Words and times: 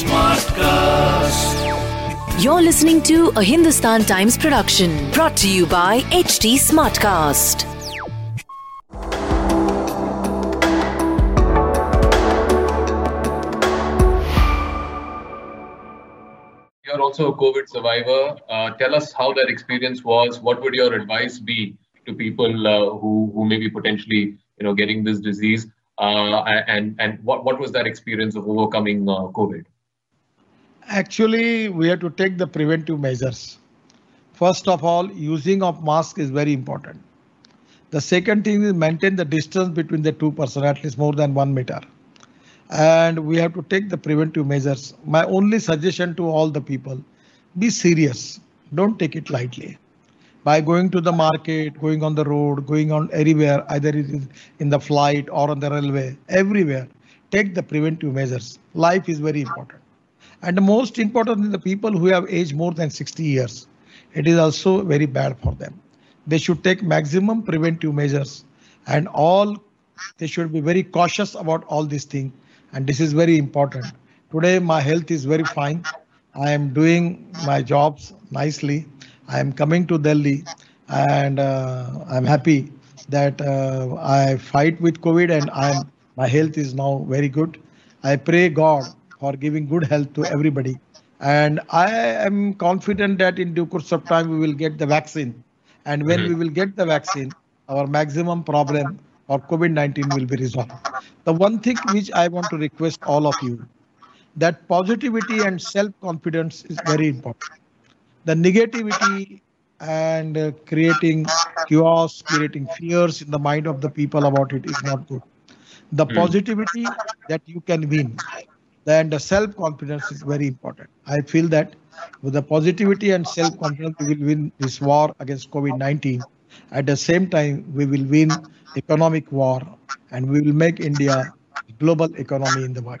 Smartcast. 0.00 1.56
You're 2.42 2.62
listening 2.62 3.02
to 3.02 3.30
a 3.36 3.42
Hindustan 3.42 4.04
Times 4.04 4.38
production 4.38 5.10
brought 5.10 5.36
to 5.38 5.48
you 5.48 5.66
by 5.66 6.00
HT 6.10 6.54
Smartcast. 6.54 7.66
You're 16.84 17.00
also 17.00 17.32
a 17.32 17.36
COVID 17.36 17.68
survivor. 17.68 18.36
Uh, 18.48 18.70
tell 18.78 18.94
us 18.94 19.12
how 19.12 19.32
that 19.34 19.48
experience 19.48 20.02
was. 20.02 20.40
What 20.40 20.62
would 20.62 20.74
your 20.74 20.94
advice 20.94 21.38
be 21.38 21.76
to 22.06 22.14
people 22.14 22.66
uh, 22.66 22.98
who 22.98 23.30
who 23.34 23.44
may 23.44 23.58
be 23.58 23.68
potentially 23.68 24.38
you 24.58 24.64
know 24.64 24.74
getting 24.74 25.04
this 25.04 25.20
disease? 25.20 25.66
Uh, 26.00 26.42
and 26.66 26.96
and 26.98 27.22
what 27.22 27.44
what 27.44 27.60
was 27.60 27.72
that 27.72 27.86
experience 27.86 28.34
of 28.34 28.48
overcoming 28.48 29.06
uh, 29.06 29.28
COVID? 29.38 29.66
Actually, 30.88 31.68
we 31.68 31.88
have 31.88 32.00
to 32.00 32.08
take 32.10 32.38
the 32.38 32.46
preventive 32.46 32.98
measures. 32.98 33.58
First 34.32 34.66
of 34.66 34.82
all, 34.82 35.12
using 35.12 35.62
of 35.62 35.84
mask 35.84 36.18
is 36.18 36.30
very 36.30 36.54
important. 36.54 37.02
The 37.90 38.00
second 38.00 38.44
thing 38.44 38.62
is 38.62 38.72
maintain 38.72 39.16
the 39.16 39.26
distance 39.26 39.68
between 39.68 40.00
the 40.00 40.12
two 40.12 40.32
person, 40.32 40.64
at 40.64 40.82
least 40.82 40.96
more 40.96 41.12
than 41.12 41.34
one 41.34 41.52
meter. 41.52 41.80
And 42.70 43.26
we 43.26 43.36
have 43.36 43.52
to 43.54 43.62
take 43.62 43.90
the 43.90 43.98
preventive 43.98 44.46
measures. 44.46 44.94
My 45.04 45.24
only 45.24 45.58
suggestion 45.58 46.14
to 46.14 46.28
all 46.28 46.48
the 46.48 46.62
people, 46.62 47.04
be 47.58 47.68
serious. 47.68 48.40
Don't 48.74 48.98
take 48.98 49.16
it 49.16 49.28
lightly. 49.28 49.76
By 50.42 50.60
going 50.60 50.90
to 50.90 51.00
the 51.00 51.12
market, 51.12 51.78
going 51.80 52.02
on 52.02 52.14
the 52.14 52.24
road, 52.24 52.66
going 52.66 52.92
on 52.92 53.10
anywhere, 53.12 53.64
either 53.70 53.90
it 53.90 53.96
is 53.96 54.28
in 54.58 54.70
the 54.70 54.80
flight 54.80 55.28
or 55.30 55.50
on 55.50 55.60
the 55.60 55.70
railway, 55.70 56.16
everywhere, 56.28 56.88
take 57.30 57.54
the 57.54 57.62
preventive 57.62 58.14
measures. 58.14 58.58
Life 58.74 59.08
is 59.08 59.18
very 59.18 59.42
important. 59.42 59.80
And 60.42 60.56
the 60.56 60.62
most 60.62 60.98
important 60.98 61.44
is 61.44 61.50
the 61.50 61.58
people 61.58 61.92
who 61.92 62.06
have 62.06 62.26
aged 62.28 62.54
more 62.54 62.72
than 62.72 62.90
60 62.90 63.22
years. 63.22 63.66
It 64.14 64.26
is 64.26 64.38
also 64.38 64.82
very 64.82 65.06
bad 65.06 65.38
for 65.40 65.54
them. 65.54 65.78
They 66.26 66.38
should 66.38 66.64
take 66.64 66.82
maximum 66.82 67.42
preventive 67.42 67.94
measures 67.94 68.44
and 68.86 69.08
all 69.08 69.56
they 70.18 70.26
should 70.26 70.52
be 70.52 70.60
very 70.60 70.82
cautious 70.82 71.34
about 71.34 71.64
all 71.64 71.84
these 71.84 72.04
things. 72.04 72.32
And 72.72 72.86
this 72.86 73.00
is 73.00 73.12
very 73.12 73.36
important. 73.36 73.86
Today, 74.32 74.58
my 74.58 74.80
health 74.80 75.10
is 75.10 75.24
very 75.24 75.44
fine. 75.44 75.84
I 76.34 76.52
am 76.52 76.72
doing 76.72 77.34
my 77.44 77.62
jobs 77.62 78.14
nicely. 78.30 78.86
I 79.30 79.38
am 79.38 79.52
coming 79.52 79.86
to 79.86 79.96
Delhi 79.96 80.44
and 80.88 81.38
uh, 81.38 82.04
I'm 82.08 82.24
happy 82.24 82.72
that 83.10 83.40
uh, 83.40 83.96
I 84.00 84.36
fight 84.36 84.80
with 84.80 85.00
COVID 85.00 85.30
and 85.30 85.48
I'm, 85.50 85.88
my 86.16 86.26
health 86.26 86.58
is 86.58 86.74
now 86.74 87.06
very 87.08 87.28
good. 87.28 87.60
I 88.02 88.16
pray 88.16 88.48
God 88.48 88.92
for 89.20 89.32
giving 89.34 89.68
good 89.68 89.84
health 89.84 90.12
to 90.14 90.24
everybody. 90.24 90.78
And 91.20 91.60
I 91.70 91.90
am 91.90 92.54
confident 92.54 93.18
that 93.18 93.38
in 93.38 93.54
due 93.54 93.66
course 93.66 93.92
of 93.92 94.04
time 94.04 94.30
we 94.30 94.38
will 94.38 94.52
get 94.52 94.78
the 94.78 94.86
vaccine. 94.86 95.44
And 95.84 96.04
when 96.04 96.26
we 96.26 96.34
will 96.34 96.48
get 96.48 96.74
the 96.74 96.86
vaccine, 96.86 97.30
our 97.68 97.86
maximum 97.86 98.42
problem 98.42 98.98
or 99.28 99.38
COVID-19 99.38 100.12
will 100.12 100.26
be 100.26 100.36
resolved. 100.36 100.72
The 101.24 101.32
one 101.32 101.60
thing 101.60 101.76
which 101.92 102.10
I 102.12 102.26
want 102.26 102.50
to 102.50 102.56
request 102.56 103.00
all 103.06 103.28
of 103.28 103.36
you, 103.42 103.64
that 104.36 104.66
positivity 104.66 105.42
and 105.42 105.62
self-confidence 105.62 106.64
is 106.64 106.78
very 106.84 107.08
important. 107.08 107.60
The 108.24 108.34
negativity 108.34 109.40
and 109.80 110.36
uh, 110.36 110.52
creating 110.66 111.32
chaos, 111.66 112.22
creating 112.22 112.68
fears 112.68 113.22
in 113.22 113.30
the 113.30 113.38
mind 113.38 113.66
of 113.66 113.80
the 113.80 113.90
people 113.90 114.26
about 114.26 114.52
it 114.52 114.66
is 114.66 114.82
not 114.82 115.06
good. 115.08 115.22
The 115.92 116.06
positivity 116.06 116.96
that 117.28 117.42
you 117.46 117.60
can 117.60 117.88
win 117.88 118.22
and 118.86 119.12
the 119.12 119.18
self 119.20 119.56
confidence 119.56 120.10
is 120.10 120.22
very 120.22 120.46
important. 120.48 120.90
I 121.06 121.20
feel 121.22 121.48
that 121.48 121.74
with 122.22 122.34
the 122.34 122.42
positivity 122.42 123.10
and 123.12 123.26
self 123.26 123.58
confidence, 123.58 123.96
we 124.00 124.14
will 124.14 124.26
win 124.26 124.52
this 124.58 124.80
war 124.80 125.14
against 125.20 125.50
COVID 125.50 125.76
19. 125.76 126.26
At 126.70 126.86
the 126.86 126.96
same 126.96 127.28
time, 127.30 127.64
we 127.74 127.86
will 127.86 128.04
win 128.04 128.48
economic 128.76 129.30
war 129.32 129.62
and 130.10 130.28
we 130.30 130.40
will 130.40 130.54
make 130.54 130.80
India 130.80 131.32
a 131.68 131.72
global 131.74 132.14
economy 132.16 132.64
in 132.64 132.72
the 132.74 132.82
world. 132.82 133.00